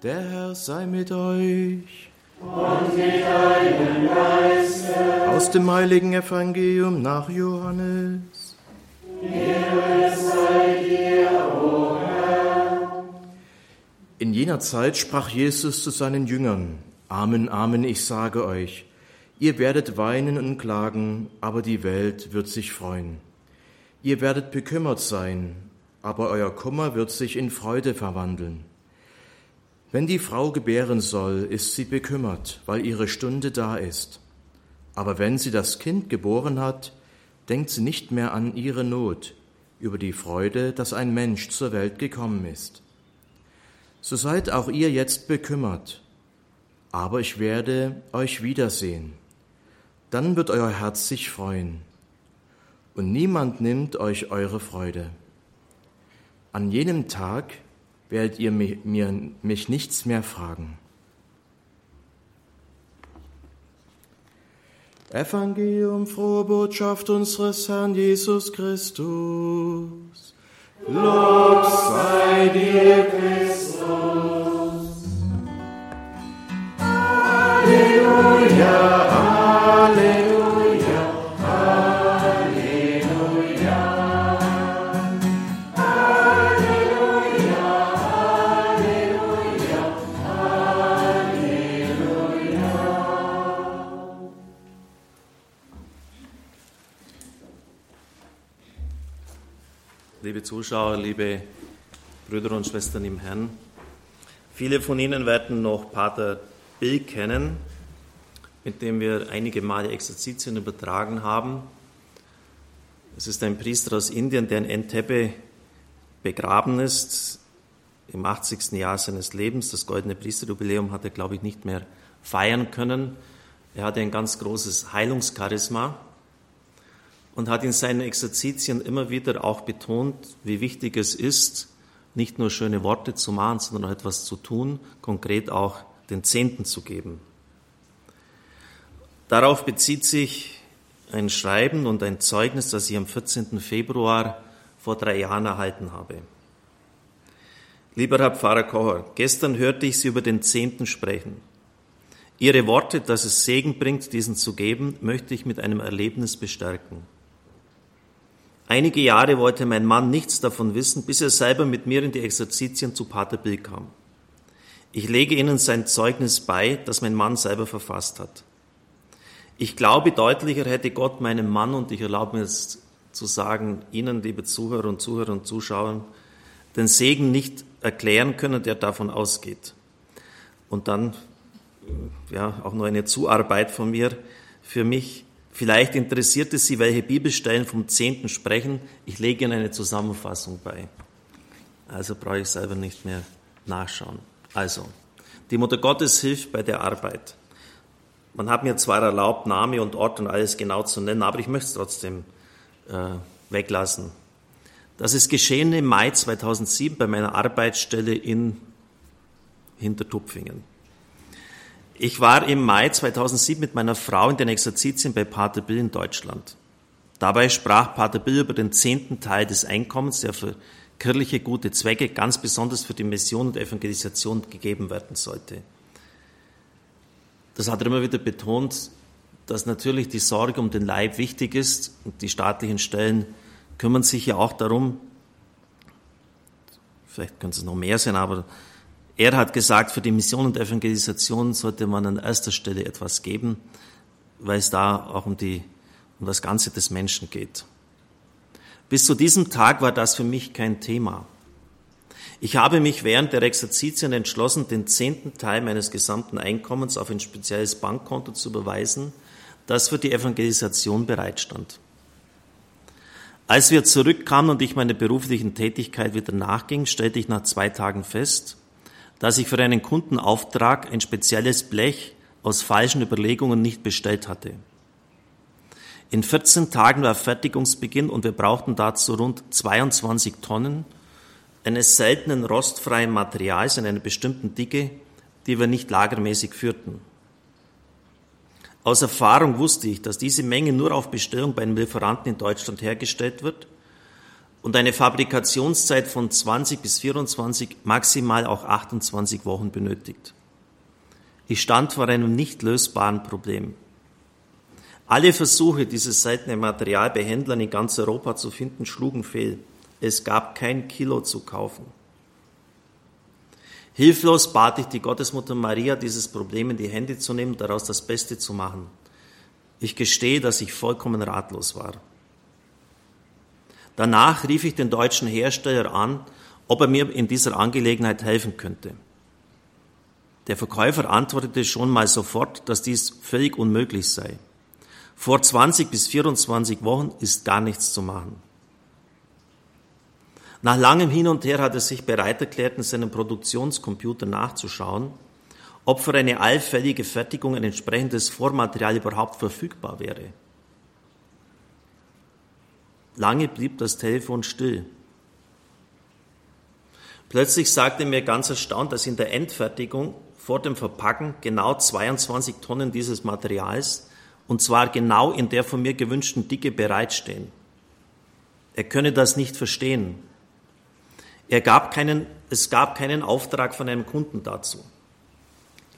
Der 0.00 0.20
Herr 0.20 0.54
sei 0.54 0.86
mit 0.86 1.10
euch. 1.10 2.08
Und 2.40 2.96
mit 2.96 3.20
deinem 3.20 4.06
Geiste. 4.06 5.28
Aus 5.28 5.50
dem 5.50 5.68
heiligen 5.68 6.14
Evangelium 6.14 7.02
nach 7.02 7.28
Johannes. 7.28 8.56
Sei 9.20 10.84
dir, 10.84 11.30
o 11.60 11.96
Herr. 11.98 13.04
In 14.20 14.32
jener 14.32 14.60
Zeit 14.60 14.96
sprach 14.96 15.30
Jesus 15.30 15.82
zu 15.82 15.90
seinen 15.90 16.28
Jüngern, 16.28 16.78
Amen, 17.08 17.48
Amen, 17.48 17.82
ich 17.82 18.04
sage 18.04 18.46
euch, 18.46 18.84
ihr 19.40 19.58
werdet 19.58 19.96
weinen 19.96 20.38
und 20.38 20.58
klagen, 20.58 21.28
aber 21.40 21.60
die 21.60 21.82
Welt 21.82 22.32
wird 22.32 22.46
sich 22.46 22.70
freuen. 22.72 23.18
Ihr 24.04 24.20
werdet 24.20 24.52
bekümmert 24.52 25.00
sein, 25.00 25.56
aber 26.02 26.30
euer 26.30 26.54
Kummer 26.54 26.94
wird 26.94 27.10
sich 27.10 27.36
in 27.36 27.50
Freude 27.50 27.94
verwandeln. 27.94 28.67
Wenn 29.90 30.06
die 30.06 30.18
Frau 30.18 30.52
gebären 30.52 31.00
soll, 31.00 31.46
ist 31.48 31.74
sie 31.74 31.84
bekümmert, 31.84 32.60
weil 32.66 32.84
ihre 32.84 33.08
Stunde 33.08 33.50
da 33.50 33.76
ist. 33.76 34.20
Aber 34.94 35.18
wenn 35.18 35.38
sie 35.38 35.50
das 35.50 35.78
Kind 35.78 36.10
geboren 36.10 36.60
hat, 36.60 36.92
denkt 37.48 37.70
sie 37.70 37.80
nicht 37.80 38.10
mehr 38.10 38.34
an 38.34 38.54
ihre 38.54 38.84
Not, 38.84 39.34
über 39.80 39.96
die 39.96 40.12
Freude, 40.12 40.72
dass 40.72 40.92
ein 40.92 41.14
Mensch 41.14 41.48
zur 41.48 41.72
Welt 41.72 41.98
gekommen 41.98 42.44
ist. 42.44 42.82
So 44.02 44.16
seid 44.16 44.50
auch 44.50 44.68
ihr 44.68 44.90
jetzt 44.90 45.26
bekümmert, 45.26 46.02
aber 46.92 47.20
ich 47.20 47.38
werde 47.38 48.02
euch 48.12 48.42
wiedersehen. 48.42 49.14
Dann 50.10 50.36
wird 50.36 50.50
euer 50.50 50.70
Herz 50.70 51.08
sich 51.08 51.30
freuen, 51.30 51.80
und 52.94 53.12
niemand 53.12 53.60
nimmt 53.60 53.96
euch 53.96 54.30
eure 54.30 54.60
Freude. 54.60 55.10
An 56.52 56.72
jenem 56.72 57.08
Tag 57.08 57.54
werdet 58.10 58.38
ihr 58.38 58.50
mir, 58.50 58.78
mich 59.42 59.68
nichts 59.68 60.06
mehr 60.06 60.22
fragen. 60.22 60.78
Evangelium, 65.10 66.06
frohe 66.06 66.44
Botschaft 66.44 67.08
unseres 67.08 67.68
Herrn 67.68 67.94
Jesus 67.94 68.52
Christus. 68.52 70.34
Lob 70.86 71.64
sei 71.64 72.48
dir, 72.48 73.06
Christus. 73.06 74.27
Zuschauer, 100.68 100.98
liebe 100.98 101.40
Brüder 102.28 102.52
und 102.52 102.66
Schwestern 102.66 103.02
im 103.02 103.20
Herrn. 103.20 103.48
Viele 104.52 104.82
von 104.82 104.98
Ihnen 104.98 105.24
werden 105.24 105.62
noch 105.62 105.92
Pater 105.92 106.40
Bill 106.78 107.00
kennen, 107.00 107.56
mit 108.64 108.82
dem 108.82 109.00
wir 109.00 109.30
einige 109.30 109.62
Male 109.62 109.88
Exerzitien 109.88 110.58
übertragen 110.58 111.22
haben. 111.22 111.62
Es 113.16 113.26
ist 113.26 113.42
ein 113.44 113.56
Priester 113.56 113.96
aus 113.96 114.10
Indien, 114.10 114.46
der 114.46 114.58
in 114.58 114.66
Entebbe 114.66 115.32
begraben 116.22 116.80
ist, 116.80 117.40
im 118.12 118.26
80. 118.26 118.72
Jahr 118.72 118.98
seines 118.98 119.32
Lebens. 119.32 119.70
Das 119.70 119.86
goldene 119.86 120.16
Priesterjubiläum 120.16 120.92
hat 120.92 121.02
er, 121.02 121.10
glaube 121.10 121.36
ich, 121.36 121.40
nicht 121.40 121.64
mehr 121.64 121.86
feiern 122.20 122.70
können. 122.70 123.16
Er 123.74 123.84
hatte 123.84 124.00
ein 124.00 124.10
ganz 124.10 124.38
großes 124.38 124.92
Heilungscharisma 124.92 125.98
und 127.38 127.48
hat 127.48 127.62
in 127.62 127.70
seinen 127.70 128.00
Exerzitien 128.00 128.80
immer 128.80 129.10
wieder 129.10 129.44
auch 129.44 129.60
betont, 129.60 130.16
wie 130.42 130.60
wichtig 130.60 130.96
es 130.96 131.14
ist, 131.14 131.68
nicht 132.16 132.40
nur 132.40 132.50
schöne 132.50 132.82
Worte 132.82 133.14
zu 133.14 133.30
machen, 133.30 133.60
sondern 133.60 133.84
auch 133.84 133.94
etwas 133.94 134.24
zu 134.24 134.34
tun, 134.34 134.80
konkret 135.02 135.48
auch 135.48 135.84
den 136.10 136.24
Zehnten 136.24 136.64
zu 136.64 136.80
geben. 136.80 137.20
Darauf 139.28 139.64
bezieht 139.64 140.04
sich 140.04 140.58
ein 141.12 141.30
Schreiben 141.30 141.86
und 141.86 142.02
ein 142.02 142.18
Zeugnis, 142.18 142.70
das 142.70 142.90
ich 142.90 142.96
am 142.96 143.06
14. 143.06 143.60
Februar 143.60 144.42
vor 144.76 144.96
drei 144.96 145.18
Jahren 145.18 145.46
erhalten 145.46 145.92
habe. 145.92 146.16
Lieber 147.94 148.18
Herr 148.18 148.34
Pfarrer 148.34 148.64
Kocher, 148.64 149.04
gestern 149.14 149.56
hörte 149.56 149.86
ich 149.86 150.00
Sie 150.00 150.08
über 150.08 150.22
den 150.22 150.42
Zehnten 150.42 150.86
sprechen. 150.86 151.36
Ihre 152.40 152.66
Worte, 152.66 153.00
dass 153.00 153.24
es 153.24 153.44
Segen 153.44 153.78
bringt, 153.78 154.12
diesen 154.12 154.34
zu 154.34 154.56
geben, 154.56 154.96
möchte 155.00 155.34
ich 155.34 155.46
mit 155.46 155.60
einem 155.60 155.78
Erlebnis 155.78 156.36
bestärken. 156.36 157.06
Einige 158.70 159.00
Jahre 159.00 159.38
wollte 159.38 159.64
mein 159.64 159.86
Mann 159.86 160.10
nichts 160.10 160.40
davon 160.40 160.74
wissen, 160.74 161.04
bis 161.06 161.22
er 161.22 161.30
selber 161.30 161.64
mit 161.64 161.86
mir 161.86 162.02
in 162.02 162.12
die 162.12 162.20
Exerzitien 162.20 162.94
zu 162.94 163.06
Pater 163.06 163.38
Bill 163.38 163.56
kam. 163.56 163.86
Ich 164.92 165.08
lege 165.08 165.34
Ihnen 165.34 165.56
sein 165.56 165.86
Zeugnis 165.86 166.40
bei, 166.40 166.78
das 166.84 167.00
mein 167.00 167.14
Mann 167.14 167.36
selber 167.36 167.66
verfasst 167.66 168.20
hat. 168.20 168.44
Ich 169.56 169.74
glaube, 169.74 170.12
deutlicher 170.12 170.66
hätte 170.66 170.90
Gott 170.90 171.22
meinem 171.22 171.48
Mann, 171.48 171.72
und 171.72 171.92
ich 171.92 172.02
erlaube 172.02 172.36
mir 172.36 172.42
jetzt 172.42 172.80
zu 173.12 173.24
sagen, 173.24 173.80
Ihnen, 173.90 174.22
liebe 174.22 174.44
Zuhörer 174.44 174.88
und 174.88 175.00
Zuhörer 175.00 175.32
und 175.32 175.46
Zuschauer, 175.46 176.04
den 176.76 176.88
Segen 176.88 177.30
nicht 177.30 177.64
erklären 177.80 178.36
können, 178.36 178.62
der 178.62 178.74
davon 178.74 179.08
ausgeht. 179.08 179.72
Und 180.68 180.88
dann, 180.88 181.14
ja, 182.30 182.60
auch 182.64 182.74
nur 182.74 182.86
eine 182.86 183.06
Zuarbeit 183.06 183.70
von 183.70 183.90
mir. 183.90 184.16
Für 184.62 184.84
mich 184.84 185.24
Vielleicht 185.58 185.96
interessiert 185.96 186.54
es 186.54 186.66
Sie, 186.68 186.78
welche 186.78 187.02
Bibelstellen 187.02 187.66
vom 187.66 187.88
Zehnten 187.88 188.28
sprechen. 188.28 188.78
Ich 189.06 189.18
lege 189.18 189.44
Ihnen 189.44 189.54
eine 189.54 189.72
Zusammenfassung 189.72 190.60
bei. 190.62 190.86
Also 191.88 192.14
brauche 192.14 192.38
ich 192.38 192.48
selber 192.48 192.76
nicht 192.76 193.04
mehr 193.04 193.22
nachschauen. 193.66 194.20
Also, 194.54 194.86
die 195.50 195.58
Mutter 195.58 195.76
Gottes 195.76 196.20
hilft 196.20 196.52
bei 196.52 196.62
der 196.62 196.80
Arbeit. 196.80 197.34
Man 198.34 198.48
hat 198.48 198.62
mir 198.62 198.76
zwar 198.76 199.02
erlaubt, 199.02 199.48
Name 199.48 199.82
und 199.82 199.96
Ort 199.96 200.20
und 200.20 200.28
alles 200.28 200.56
genau 200.56 200.84
zu 200.84 201.00
nennen, 201.00 201.24
aber 201.24 201.40
ich 201.40 201.48
möchte 201.48 201.66
es 201.66 201.74
trotzdem 201.74 202.22
äh, 202.88 203.16
weglassen. 203.50 204.12
Das 204.96 205.12
ist 205.12 205.28
geschehen 205.28 205.72
im 205.72 205.86
Mai 205.86 206.12
2007 206.12 206.96
bei 206.96 207.08
meiner 207.08 207.34
Arbeitsstelle 207.34 208.14
in 208.14 208.58
Hintertupfingen. 209.76 210.62
Ich 212.00 212.20
war 212.20 212.46
im 212.46 212.62
Mai 212.62 212.90
2007 212.90 213.60
mit 213.60 213.74
meiner 213.74 213.96
Frau 213.96 214.30
in 214.30 214.36
den 214.36 214.46
Exerzitien 214.46 215.12
bei 215.12 215.24
Pater 215.24 215.62
Bill 215.62 215.78
in 215.78 215.90
Deutschland. 215.90 216.56
Dabei 217.18 217.48
sprach 217.48 217.96
Pater 217.96 218.20
Bill 218.20 218.38
über 218.38 218.54
den 218.54 218.70
zehnten 218.70 219.18
Teil 219.18 219.46
des 219.46 219.64
Einkommens, 219.64 220.20
der 220.20 220.32
für 220.32 220.54
kirchliche 221.00 221.40
gute 221.40 221.72
Zwecke, 221.72 222.08
ganz 222.08 222.38
besonders 222.38 222.84
für 222.84 222.94
die 222.94 223.02
Mission 223.02 223.48
und 223.48 223.56
Evangelisation 223.56 224.42
gegeben 224.48 224.90
werden 224.90 225.16
sollte. 225.16 225.62
Das 227.56 227.68
hat 227.68 227.80
er 227.80 227.88
immer 227.88 228.02
wieder 228.02 228.18
betont, 228.18 228.92
dass 229.46 229.66
natürlich 229.66 230.08
die 230.08 230.20
Sorge 230.20 230.60
um 230.60 230.70
den 230.70 230.86
Leib 230.86 231.18
wichtig 231.18 231.56
ist 231.56 231.96
und 232.04 232.22
die 232.22 232.28
staatlichen 232.28 232.78
Stellen 232.78 233.26
kümmern 233.76 234.04
sich 234.04 234.26
ja 234.26 234.36
auch 234.36 234.52
darum, 234.52 235.00
vielleicht 237.06 237.40
könnte 237.40 237.58
es 237.58 237.64
noch 237.64 237.74
mehr 237.74 237.98
sein, 237.98 238.14
aber 238.14 238.44
er 239.18 239.36
hat 239.36 239.52
gesagt, 239.52 239.90
für 239.90 240.00
die 240.00 240.12
Mission 240.12 240.46
und 240.46 240.56
Evangelisation 240.56 241.52
sollte 241.52 241.88
man 241.88 242.06
an 242.06 242.18
erster 242.18 242.52
Stelle 242.52 242.84
etwas 242.84 243.22
geben, 243.22 243.56
weil 244.38 244.60
es 244.60 244.70
da 244.70 244.94
auch 245.06 245.26
um, 245.26 245.36
die, 245.36 245.64
um 246.20 246.26
das 246.26 246.40
Ganze 246.40 246.70
des 246.70 246.90
Menschen 246.90 247.28
geht. 247.28 247.64
Bis 248.88 249.04
zu 249.04 249.16
diesem 249.16 249.50
Tag 249.50 249.82
war 249.82 249.90
das 249.90 250.14
für 250.14 250.22
mich 250.22 250.52
kein 250.52 250.80
Thema. 250.80 251.26
Ich 252.40 252.54
habe 252.54 252.78
mich 252.78 253.02
während 253.02 253.32
der 253.32 253.42
Exerzitien 253.42 254.12
entschlossen, 254.12 254.68
den 254.68 254.86
zehnten 254.86 255.34
Teil 255.36 255.62
meines 255.62 255.90
gesamten 255.90 256.38
Einkommens 256.38 256.96
auf 256.96 257.10
ein 257.10 257.18
spezielles 257.18 257.74
Bankkonto 257.74 258.30
zu 258.30 258.50
überweisen, 258.50 259.12
das 259.66 259.88
für 259.88 259.98
die 259.98 260.12
Evangelisation 260.12 261.06
bereitstand. 261.06 261.80
Als 263.48 263.72
wir 263.72 263.82
zurückkamen 263.82 264.52
und 264.52 264.62
ich 264.62 264.76
meiner 264.76 264.94
beruflichen 264.94 265.56
Tätigkeit 265.56 266.14
wieder 266.14 266.32
nachging, 266.32 266.86
stellte 266.86 267.18
ich 267.18 267.26
nach 267.26 267.42
zwei 267.42 267.68
Tagen 267.68 268.04
fest, 268.04 268.57
dass 269.18 269.38
ich 269.38 269.48
für 269.48 269.58
einen 269.58 269.82
Kundenauftrag 269.82 270.92
ein 270.92 271.00
spezielles 271.00 271.64
Blech 271.64 272.14
aus 272.42 272.62
falschen 272.62 273.02
Überlegungen 273.02 273.60
nicht 273.60 273.82
bestellt 273.82 274.28
hatte. 274.28 274.54
In 276.10 276.22
14 276.22 276.70
Tagen 276.70 277.02
war 277.02 277.14
Fertigungsbeginn 277.14 278.08
und 278.08 278.24
wir 278.24 278.32
brauchten 278.32 278.76
dazu 278.76 279.14
rund 279.14 279.42
22 279.50 280.36
Tonnen 280.40 280.84
eines 281.64 281.96
seltenen 281.96 282.44
rostfreien 282.44 283.10
Materials 283.10 283.76
in 283.76 283.84
einer 283.84 284.00
bestimmten 284.00 284.54
Dicke, 284.54 284.90
die 285.46 285.58
wir 285.58 285.66
nicht 285.66 285.90
lagermäßig 285.90 286.54
führten. 286.54 287.00
Aus 288.84 289.02
Erfahrung 289.02 289.58
wusste 289.58 289.88
ich, 289.88 290.00
dass 290.00 290.16
diese 290.16 290.42
Menge 290.42 290.72
nur 290.72 290.92
auf 290.92 291.10
Bestellung 291.10 291.54
bei 291.54 291.62
einem 291.62 291.76
Lieferanten 291.76 292.32
in 292.32 292.38
Deutschland 292.38 292.80
hergestellt 292.80 293.42
wird 293.42 293.66
und 294.62 294.76
eine 294.76 294.92
Fabrikationszeit 294.92 296.08
von 296.08 296.30
20 296.30 296.80
bis 296.80 296.98
24, 296.98 297.76
maximal 297.84 298.46
auch 298.46 298.64
28 298.64 299.44
Wochen 299.44 299.70
benötigt. 299.70 300.34
Ich 301.46 301.62
stand 301.62 301.92
vor 301.92 302.08
einem 302.08 302.34
nicht 302.34 302.62
lösbaren 302.62 303.22
Problem. 303.22 303.74
Alle 305.06 305.32
Versuche, 305.32 305.86
dieses 305.86 306.22
seltene 306.22 306.56
Material 306.56 307.10
bei 307.10 307.24
Händlern 307.24 307.60
in 307.60 307.70
ganz 307.70 307.98
Europa 307.98 308.36
zu 308.36 308.50
finden, 308.50 308.84
schlugen 308.84 309.24
fehl. 309.24 309.58
Es 310.00 310.22
gab 310.22 310.54
kein 310.54 310.86
Kilo 310.86 311.22
zu 311.22 311.40
kaufen. 311.40 311.86
Hilflos 313.94 314.52
bat 314.52 314.78
ich 314.78 314.86
die 314.86 315.00
Gottesmutter 315.00 315.54
Maria, 315.54 315.96
dieses 315.96 316.28
Problem 316.28 316.70
in 316.70 316.76
die 316.76 316.88
Hände 316.88 317.18
zu 317.18 317.32
nehmen, 317.32 317.56
daraus 317.56 317.84
das 317.84 318.06
Beste 318.06 318.38
zu 318.38 318.52
machen. 318.52 318.86
Ich 319.80 319.96
gestehe, 319.96 320.40
dass 320.40 320.60
ich 320.60 320.72
vollkommen 320.72 321.22
ratlos 321.22 321.74
war. 321.74 321.94
Danach 323.98 324.46
rief 324.46 324.62
ich 324.62 324.76
den 324.76 324.90
deutschen 324.90 325.26
Hersteller 325.26 325.92
an, 325.92 326.20
ob 326.68 326.82
er 326.82 326.86
mir 326.86 327.10
in 327.10 327.26
dieser 327.26 327.58
Angelegenheit 327.58 328.22
helfen 328.22 328.56
könnte. 328.56 328.92
Der 330.46 330.56
Verkäufer 330.56 331.10
antwortete 331.10 331.64
schon 331.64 331.90
mal 331.90 332.06
sofort, 332.06 332.68
dass 332.68 332.82
dies 332.82 333.10
völlig 333.20 333.58
unmöglich 333.58 334.08
sei. 334.08 334.38
Vor 335.16 335.42
20 335.42 335.90
bis 335.90 336.06
24 336.06 336.84
Wochen 336.84 337.10
ist 337.18 337.44
gar 337.44 337.60
nichts 337.60 337.92
zu 337.92 338.00
machen. 338.00 338.36
Nach 340.62 340.76
langem 340.76 341.10
Hin 341.10 341.26
und 341.26 341.44
Her 341.44 341.58
hat 341.58 341.74
er 341.74 341.80
sich 341.80 342.04
bereit 342.04 342.40
erklärt, 342.40 342.76
in 342.76 342.84
seinem 342.84 343.10
Produktionscomputer 343.10 344.26
nachzuschauen, 344.26 345.10
ob 345.84 345.98
für 345.98 346.14
eine 346.14 346.38
allfällige 346.38 347.02
Fertigung 347.02 347.56
ein 347.56 347.64
entsprechendes 347.64 348.28
Vormaterial 348.28 348.96
überhaupt 348.96 349.40
verfügbar 349.40 349.98
wäre. 349.98 350.32
Lange 353.18 353.48
blieb 353.48 353.78
das 353.78 353.98
Telefon 353.98 354.42
still. 354.42 354.86
Plötzlich 357.28 357.72
sagte 357.72 358.06
mir 358.06 358.22
ganz 358.22 358.48
erstaunt, 358.48 358.92
dass 358.92 359.06
in 359.06 359.16
der 359.16 359.32
Endfertigung 359.32 360.14
vor 360.38 360.62
dem 360.62 360.76
Verpacken 360.76 361.34
genau 361.40 361.74
22 361.74 362.56
Tonnen 362.62 362.90
dieses 362.90 363.24
Materials, 363.24 364.08
und 364.46 364.62
zwar 364.62 364.88
genau 364.88 365.32
in 365.32 365.50
der 365.50 365.62
von 365.62 365.82
mir 365.82 365.92
gewünschten 365.92 366.48
Dicke 366.48 366.70
bereitstehen. 366.70 367.52
Er 368.74 368.84
könne 368.84 369.12
das 369.12 369.36
nicht 369.36 369.56
verstehen. 369.56 370.22
Er 371.48 371.60
gab 371.60 371.92
keinen, 371.92 372.26
es 372.48 372.70
gab 372.70 372.96
keinen 372.96 373.22
Auftrag 373.22 373.74
von 373.74 373.88
einem 373.88 374.06
Kunden 374.06 374.42
dazu. 374.42 374.78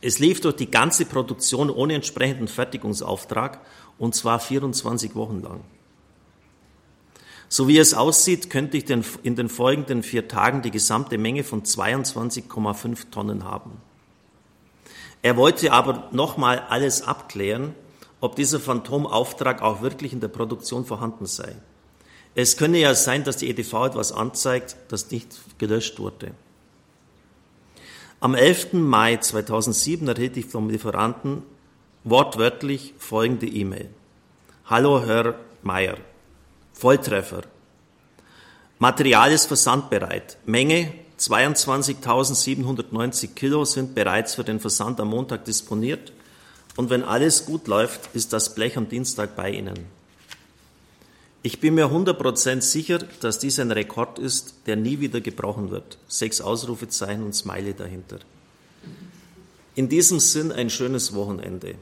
Es 0.01 0.19
lief 0.19 0.41
durch 0.41 0.57
die 0.57 0.71
ganze 0.71 1.05
Produktion 1.05 1.71
ohne 1.71 1.95
entsprechenden 1.95 2.49
Fertigungsauftrag 2.49 3.61
und 3.99 4.15
zwar 4.15 4.41
24 4.41 5.15
Wochen 5.15 5.43
lang. 5.43 5.61
So 7.53 7.67
wie 7.67 7.79
es 7.79 7.95
aussieht, 7.95 8.49
könnte 8.49 8.77
ich 8.77 8.89
in 8.89 9.35
den 9.35 9.49
folgenden 9.49 10.05
vier 10.05 10.29
Tagen 10.29 10.63
die 10.63 10.71
gesamte 10.71 11.19
Menge 11.19 11.43
von 11.43 11.65
22,5 11.65 13.11
Tonnen 13.11 13.43
haben. 13.43 13.73
Er 15.21 15.37
wollte 15.37 15.73
aber 15.73 16.09
nochmal 16.13 16.61
alles 16.69 17.03
abklären, 17.03 17.75
ob 18.21 18.37
dieser 18.37 18.61
Phantomauftrag 18.61 19.63
auch 19.63 19.83
wirklich 19.83 20.13
in 20.13 20.21
der 20.21 20.29
Produktion 20.29 20.87
vorhanden 20.87 21.27
sei. 21.27 21.57
Es 22.37 22.57
könne 22.57 22.79
ja 22.79 22.95
sein, 22.95 23.25
dass 23.25 23.39
die 23.39 23.51
EDV 23.51 23.87
etwas 23.87 24.13
anzeigt, 24.13 24.77
das 24.87 25.11
nicht 25.11 25.41
gelöscht 25.59 25.99
wurde. 25.99 26.31
Am 28.21 28.37
11. 28.37 28.75
Mai 28.75 29.17
2007 29.17 30.07
erhielt 30.07 30.37
ich 30.37 30.47
vom 30.47 30.71
Lieferanten 30.71 31.43
wortwörtlich 32.05 32.95
folgende 32.97 33.49
E-Mail. 33.49 33.91
Hallo, 34.67 35.05
Herr 35.05 35.35
Mayer. 35.65 35.97
Volltreffer. 36.81 37.43
Material 38.79 39.33
ist 39.33 39.49
versandbereit. 39.49 40.39
Menge 40.47 40.95
22.790 41.19 43.35
Kilo 43.35 43.67
sind 43.67 43.95
bereits 43.95 44.35
für 44.35 44.45
den 44.45 44.61
Versand 44.61 44.99
am 44.99 45.09
Montag 45.09 45.45
disponiert. 45.45 46.15
Und 46.77 46.89
wenn 46.89 47.05
alles 47.05 47.45
gut 47.45 47.69
läuft, 47.69 48.09
ist 48.15 48.33
das 48.33 48.55
Blech 48.55 48.79
am 48.79 48.89
Dienstag 48.89 49.37
bei 49.37 49.51
Ihnen. 49.51 49.75
Ich 51.43 51.61
bin 51.61 51.75
mir 51.75 51.89
100% 51.89 52.63
sicher, 52.63 53.01
dass 53.21 53.39
dies 53.39 53.61
ein 53.61 53.73
Rekord 53.73 54.19
ist, 54.19 54.55
der 54.65 54.77
nie 54.77 55.01
wieder 55.01 55.21
gebrochen 55.21 55.71
wird. 55.71 55.99
Sechs 56.09 56.41
Ausrufezeichen 56.41 57.25
und 57.25 57.35
Smiley 57.35 57.75
dahinter. 57.75 58.21
In 59.75 59.91
diesem 59.91 60.19
Sinn 60.19 60.51
ein 60.51 60.71
schönes 60.71 61.15
Wochenende. 61.15 61.75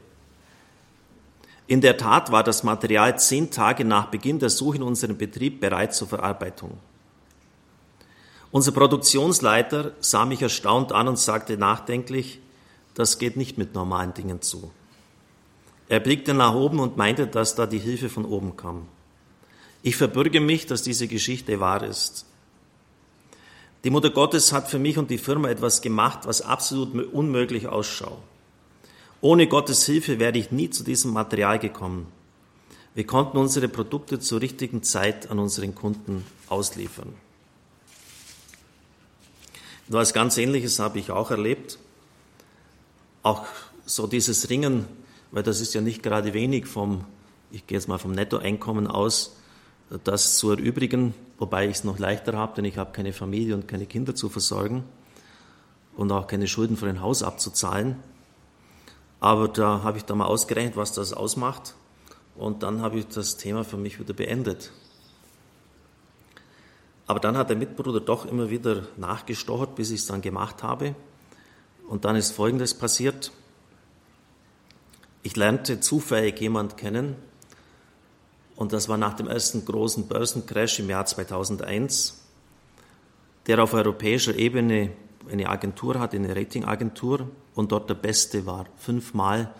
In 1.69 1.81
der 1.81 1.97
Tat 1.97 2.31
war 2.31 2.43
das 2.43 2.63
Material 2.63 3.19
zehn 3.19 3.51
Tage 3.51 3.85
nach 3.85 4.07
Beginn 4.07 4.39
der 4.39 4.49
Suche 4.49 4.77
in 4.77 4.81
unserem 4.81 5.19
Betrieb 5.19 5.61
bereit 5.61 5.93
zur 5.93 6.07
Verarbeitung. 6.07 6.79
Unser 8.49 8.71
Produktionsleiter 8.71 9.91
sah 9.99 10.25
mich 10.25 10.41
erstaunt 10.41 10.91
an 10.91 11.07
und 11.07 11.19
sagte 11.19 11.57
nachdenklich, 11.57 12.39
das 12.95 13.19
geht 13.19 13.37
nicht 13.37 13.59
mit 13.59 13.75
normalen 13.75 14.15
Dingen 14.15 14.41
zu. 14.41 14.71
Er 15.89 15.99
blickte 15.99 16.33
nach 16.33 16.55
oben 16.55 16.79
und 16.79 16.97
meinte, 16.97 17.27
dass 17.27 17.53
da 17.53 17.67
die 17.67 17.77
Hilfe 17.77 18.09
von 18.09 18.25
oben 18.25 18.57
kam. 18.57 18.87
Ich 19.83 19.95
verbürge 19.95 20.41
mich, 20.41 20.65
dass 20.65 20.81
diese 20.81 21.07
Geschichte 21.07 21.59
wahr 21.59 21.83
ist. 21.83 22.25
Die 23.83 23.91
Mutter 23.91 24.09
Gottes 24.09 24.53
hat 24.53 24.71
für 24.71 24.79
mich 24.79 24.97
und 24.97 25.11
die 25.11 25.19
Firma 25.19 25.49
etwas 25.49 25.83
gemacht, 25.83 26.21
was 26.23 26.41
absolut 26.41 27.13
unmöglich 27.13 27.67
ausschaut. 27.67 28.17
Ohne 29.21 29.47
Gottes 29.47 29.85
Hilfe 29.85 30.17
wäre 30.19 30.37
ich 30.37 30.51
nie 30.51 30.69
zu 30.69 30.83
diesem 30.83 31.11
Material 31.11 31.59
gekommen. 31.59 32.07
Wir 32.95 33.05
konnten 33.05 33.37
unsere 33.37 33.67
Produkte 33.67 34.19
zur 34.19 34.41
richtigen 34.41 34.81
Zeit 34.81 35.29
an 35.29 35.39
unseren 35.39 35.75
Kunden 35.75 36.25
ausliefern. 36.47 37.13
Was 39.89 40.13
ganz 40.13 40.37
Ähnliches 40.37 40.79
habe 40.79 40.99
ich 40.99 41.11
auch 41.11 41.31
erlebt. 41.31 41.79
Auch 43.23 43.45
so 43.85 44.07
dieses 44.07 44.49
Ringen, 44.49 44.85
weil 45.31 45.43
das 45.43 45.59
ist 45.59 45.73
ja 45.73 45.81
nicht 45.81 46.01
gerade 46.01 46.33
wenig 46.33 46.67
vom, 46.67 47.03
ich 47.51 47.67
gehe 47.67 47.77
jetzt 47.77 47.87
mal 47.87 47.97
vom 47.97 48.11
Nettoeinkommen 48.11 48.87
aus, 48.87 49.35
das 50.03 50.37
zu 50.37 50.51
erübrigen, 50.51 51.13
wobei 51.39 51.65
ich 51.65 51.77
es 51.77 51.83
noch 51.83 51.99
leichter 51.99 52.37
habe, 52.37 52.55
denn 52.55 52.65
ich 52.65 52.77
habe 52.77 52.91
keine 52.91 53.11
Familie 53.11 53.55
und 53.55 53.67
keine 53.67 53.87
Kinder 53.87 54.15
zu 54.15 54.29
versorgen 54.29 54.83
und 55.97 56.11
auch 56.11 56.27
keine 56.27 56.47
Schulden 56.47 56.77
für 56.77 56.87
ein 56.87 57.01
Haus 57.01 57.23
abzuzahlen. 57.23 57.97
Aber 59.19 59.47
da 59.47 59.83
habe 59.83 59.97
ich 59.97 60.05
da 60.05 60.15
mal 60.15 60.25
ausgerechnet, 60.25 60.77
was 60.77 60.93
das 60.93 61.13
ausmacht 61.13 61.75
und 62.35 62.63
dann 62.63 62.81
habe 62.81 62.99
ich 62.99 63.07
das 63.07 63.37
Thema 63.37 63.63
für 63.63 63.77
mich 63.77 63.99
wieder 63.99 64.13
beendet. 64.13 64.71
Aber 67.05 67.19
dann 67.19 67.37
hat 67.37 67.49
der 67.49 67.57
Mitbruder 67.57 67.99
doch 67.99 68.25
immer 68.25 68.49
wieder 68.49 68.83
nachgestochert, 68.97 69.75
bis 69.75 69.89
ich 69.91 70.01
es 70.01 70.05
dann 70.05 70.21
gemacht 70.21 70.61
habe. 70.61 70.95
Und 71.87 72.05
dann 72.05 72.15
ist 72.15 72.31
Folgendes 72.31 72.75
passiert. 72.75 73.31
Ich 75.23 75.35
lernte 75.35 75.79
zufällig 75.79 76.39
jemand 76.39 76.77
kennen, 76.77 77.15
und 78.59 78.73
das 78.73 78.89
war 78.89 78.97
nach 78.97 79.13
dem 79.13 79.29
ersten 79.29 79.63
großen 79.63 80.09
Börsencrash 80.09 80.79
im 80.79 80.89
Jahr 80.89 81.05
2001, 81.05 82.21
der 83.47 83.63
auf 83.63 83.73
europäischer 83.73 84.35
Ebene 84.35 84.91
eine 85.31 85.49
Agentur 85.49 85.99
hatte, 85.99 86.17
eine 86.17 86.35
Ratingagentur 86.35 87.29
und 87.55 87.71
dort 87.71 87.89
der 87.89 87.95
Beste 87.95 88.45
war. 88.45 88.65
Fünfmal 88.77 89.53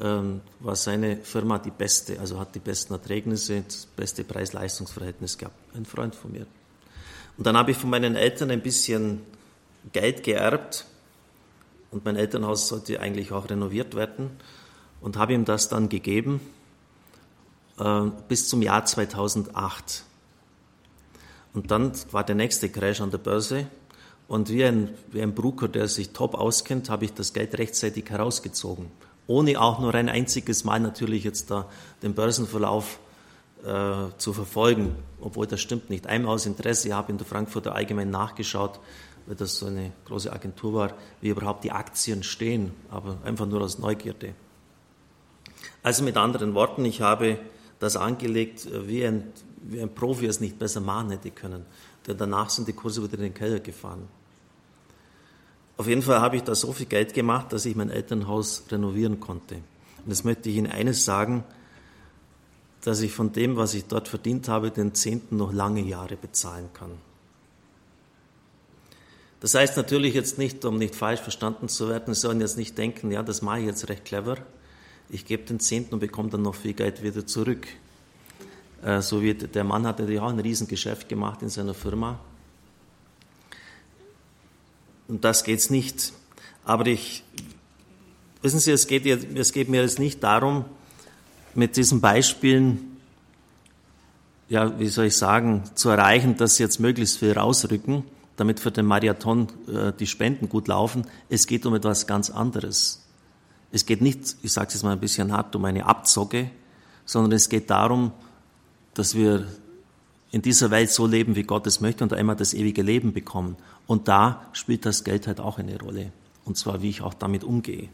ähm, 0.00 0.40
war 0.60 0.76
seine 0.76 1.16
Firma 1.18 1.58
die 1.58 1.70
beste, 1.70 2.20
also 2.20 2.38
hat 2.38 2.54
die 2.54 2.60
besten 2.60 2.92
Erträgnisse, 2.92 3.62
das 3.62 3.86
beste 3.86 4.24
Preis-Leistungs-Verhältnis 4.24 5.38
gehabt. 5.38 5.56
Ein 5.74 5.84
Freund 5.84 6.14
von 6.14 6.32
mir. 6.32 6.46
Und 7.36 7.46
dann 7.46 7.56
habe 7.56 7.70
ich 7.70 7.76
von 7.76 7.90
meinen 7.90 8.16
Eltern 8.16 8.50
ein 8.50 8.62
bisschen 8.62 9.22
Geld 9.92 10.22
geerbt 10.22 10.86
und 11.90 12.04
mein 12.04 12.16
Elternhaus 12.16 12.68
sollte 12.68 13.00
eigentlich 13.00 13.32
auch 13.32 13.48
renoviert 13.48 13.94
werden 13.94 14.30
und 15.00 15.16
habe 15.16 15.32
ihm 15.32 15.44
das 15.44 15.68
dann 15.68 15.88
gegeben 15.88 16.40
äh, 17.78 18.02
bis 18.28 18.48
zum 18.48 18.62
Jahr 18.62 18.84
2008. 18.84 20.04
Und 21.52 21.70
dann 21.70 21.92
war 22.12 22.24
der 22.24 22.36
nächste 22.36 22.68
Crash 22.68 23.00
an 23.00 23.10
der 23.10 23.18
Börse. 23.18 23.66
Und 24.30 24.48
wie 24.48 24.64
ein, 24.64 24.90
wie 25.10 25.22
ein 25.22 25.34
Broker, 25.34 25.66
der 25.66 25.88
sich 25.88 26.10
top 26.10 26.36
auskennt, 26.36 26.88
habe 26.88 27.04
ich 27.04 27.12
das 27.12 27.32
Geld 27.32 27.58
rechtzeitig 27.58 28.08
herausgezogen. 28.10 28.86
Ohne 29.26 29.60
auch 29.60 29.80
nur 29.80 29.92
ein 29.92 30.08
einziges 30.08 30.62
Mal 30.62 30.78
natürlich 30.78 31.24
jetzt 31.24 31.50
da 31.50 31.68
den 32.04 32.14
Börsenverlauf 32.14 33.00
äh, 33.64 34.16
zu 34.18 34.32
verfolgen. 34.32 34.94
Obwohl 35.20 35.48
das 35.48 35.60
stimmt 35.60 35.90
nicht. 35.90 36.06
Einmal 36.06 36.36
aus 36.36 36.46
Interesse, 36.46 36.86
ich 36.86 36.94
habe 36.94 37.10
in 37.10 37.18
der 37.18 37.26
Frankfurter 37.26 37.74
Allgemein 37.74 38.10
nachgeschaut, 38.10 38.78
weil 39.26 39.34
das 39.34 39.56
so 39.56 39.66
eine 39.66 39.90
große 40.04 40.32
Agentur 40.32 40.74
war, 40.74 40.94
wie 41.20 41.30
überhaupt 41.30 41.64
die 41.64 41.72
Aktien 41.72 42.22
stehen. 42.22 42.70
Aber 42.88 43.18
einfach 43.24 43.46
nur 43.46 43.60
aus 43.62 43.80
Neugierde. 43.80 44.34
Also 45.82 46.04
mit 46.04 46.16
anderen 46.16 46.54
Worten, 46.54 46.84
ich 46.84 47.00
habe 47.00 47.36
das 47.80 47.96
angelegt, 47.96 48.64
äh, 48.66 48.86
wie 48.86 49.04
ein, 49.04 49.32
wie 49.60 49.82
ein 49.82 49.92
Profi 49.92 50.26
es 50.26 50.38
nicht 50.38 50.56
besser 50.56 50.80
machen 50.80 51.10
hätte 51.10 51.32
können. 51.32 51.66
Denn 52.06 52.16
danach 52.16 52.48
sind 52.50 52.68
die 52.68 52.74
Kurse 52.74 53.02
wieder 53.02 53.14
in 53.14 53.22
den 53.22 53.34
Keller 53.34 53.58
gefahren. 53.58 54.06
Auf 55.80 55.88
jeden 55.88 56.02
Fall 56.02 56.20
habe 56.20 56.36
ich 56.36 56.42
da 56.42 56.54
so 56.54 56.74
viel 56.74 56.84
Geld 56.84 57.14
gemacht, 57.14 57.54
dass 57.54 57.64
ich 57.64 57.74
mein 57.74 57.88
Elternhaus 57.88 58.64
renovieren 58.70 59.18
konnte. 59.18 59.54
Und 59.54 60.08
jetzt 60.08 60.26
möchte 60.26 60.50
ich 60.50 60.56
Ihnen 60.56 60.70
eines 60.70 61.06
sagen. 61.06 61.42
dass 62.82 63.00
ich 63.00 63.12
von 63.12 63.32
dem, 63.32 63.56
was 63.56 63.72
ich 63.72 63.86
dort 63.86 64.06
verdient 64.06 64.48
habe, 64.48 64.70
den 64.70 64.92
Zehnten 64.92 65.38
noch 65.38 65.54
lange 65.54 65.80
Jahre 65.80 66.16
bezahlen 66.16 66.68
kann. 66.74 66.90
Das 69.40 69.54
heißt 69.54 69.78
natürlich 69.78 70.12
jetzt 70.12 70.36
nicht, 70.36 70.62
um 70.66 70.76
nicht 70.76 70.94
falsch 70.94 71.20
verstanden 71.20 71.70
zu 71.70 71.88
werden, 71.88 72.12
Sie 72.12 72.20
sollen 72.20 72.42
jetzt 72.42 72.58
nicht 72.58 72.76
denken, 72.76 73.10
ja, 73.10 73.22
das 73.22 73.40
mache 73.40 73.60
ich 73.60 73.66
jetzt 73.66 73.88
recht 73.88 74.04
clever. 74.04 74.36
Ich 75.08 75.24
gebe 75.24 75.44
den 75.44 75.60
Zehnten 75.60 75.94
und 75.94 76.00
bekomme 76.00 76.28
dann 76.28 76.42
noch 76.42 76.56
viel 76.56 76.74
Geld 76.74 77.02
wieder 77.02 77.26
zurück. 77.26 77.66
Äh, 78.82 79.00
so 79.00 79.22
wie 79.22 79.32
der 79.32 79.64
Mann 79.64 79.86
hat 79.86 79.98
natürlich 79.98 80.20
auch 80.20 80.28
ein 80.28 80.40
Riesengeschäft 80.40 81.08
gemacht 81.08 81.40
in 81.40 81.48
seiner 81.48 81.74
Firma. 81.74 82.18
Und 85.10 85.24
das 85.24 85.42
geht 85.42 85.58
es 85.58 85.70
nicht. 85.70 86.12
Aber 86.64 86.86
ich, 86.86 87.24
wissen 88.42 88.60
Sie, 88.60 88.70
es 88.70 88.86
geht, 88.86 89.04
es 89.06 89.52
geht 89.52 89.68
mir 89.68 89.82
jetzt 89.82 89.98
nicht 89.98 90.22
darum, 90.22 90.64
mit 91.54 91.76
diesen 91.76 92.00
Beispielen, 92.00 92.96
ja, 94.48 94.78
wie 94.78 94.86
soll 94.86 95.06
ich 95.06 95.16
sagen, 95.16 95.64
zu 95.74 95.88
erreichen, 95.88 96.36
dass 96.36 96.56
Sie 96.56 96.62
jetzt 96.62 96.78
möglichst 96.78 97.18
viel 97.18 97.32
rausrücken, 97.32 98.04
damit 98.36 98.60
für 98.60 98.70
den 98.70 98.86
Marathon 98.86 99.48
äh, 99.66 99.92
die 99.98 100.06
Spenden 100.06 100.48
gut 100.48 100.68
laufen. 100.68 101.06
Es 101.28 101.48
geht 101.48 101.66
um 101.66 101.74
etwas 101.74 102.06
ganz 102.06 102.30
anderes. 102.30 103.04
Es 103.72 103.86
geht 103.86 104.02
nicht, 104.02 104.36
ich 104.42 104.52
sage 104.52 104.68
es 104.68 104.74
jetzt 104.74 104.82
mal 104.84 104.92
ein 104.92 105.00
bisschen 105.00 105.32
hart, 105.32 105.56
um 105.56 105.64
eine 105.64 105.86
Abzocke, 105.86 106.50
sondern 107.04 107.32
es 107.32 107.48
geht 107.48 107.68
darum, 107.68 108.12
dass 108.94 109.16
wir 109.16 109.46
in 110.30 110.42
dieser 110.42 110.70
Welt 110.70 110.90
so 110.90 111.06
leben, 111.06 111.34
wie 111.34 111.42
Gott 111.42 111.66
es 111.66 111.80
möchte 111.80 112.04
und 112.04 112.12
einmal 112.12 112.36
das 112.36 112.54
ewige 112.54 112.82
Leben 112.82 113.12
bekommen. 113.12 113.56
Und 113.90 114.06
da 114.06 114.46
spielt 114.52 114.86
das 114.86 115.02
Geld 115.02 115.26
halt 115.26 115.40
auch 115.40 115.58
eine 115.58 115.76
Rolle. 115.76 116.12
Und 116.44 116.56
zwar, 116.56 116.80
wie 116.80 116.90
ich 116.90 117.02
auch 117.02 117.12
damit 117.12 117.42
umgehe. 117.42 117.88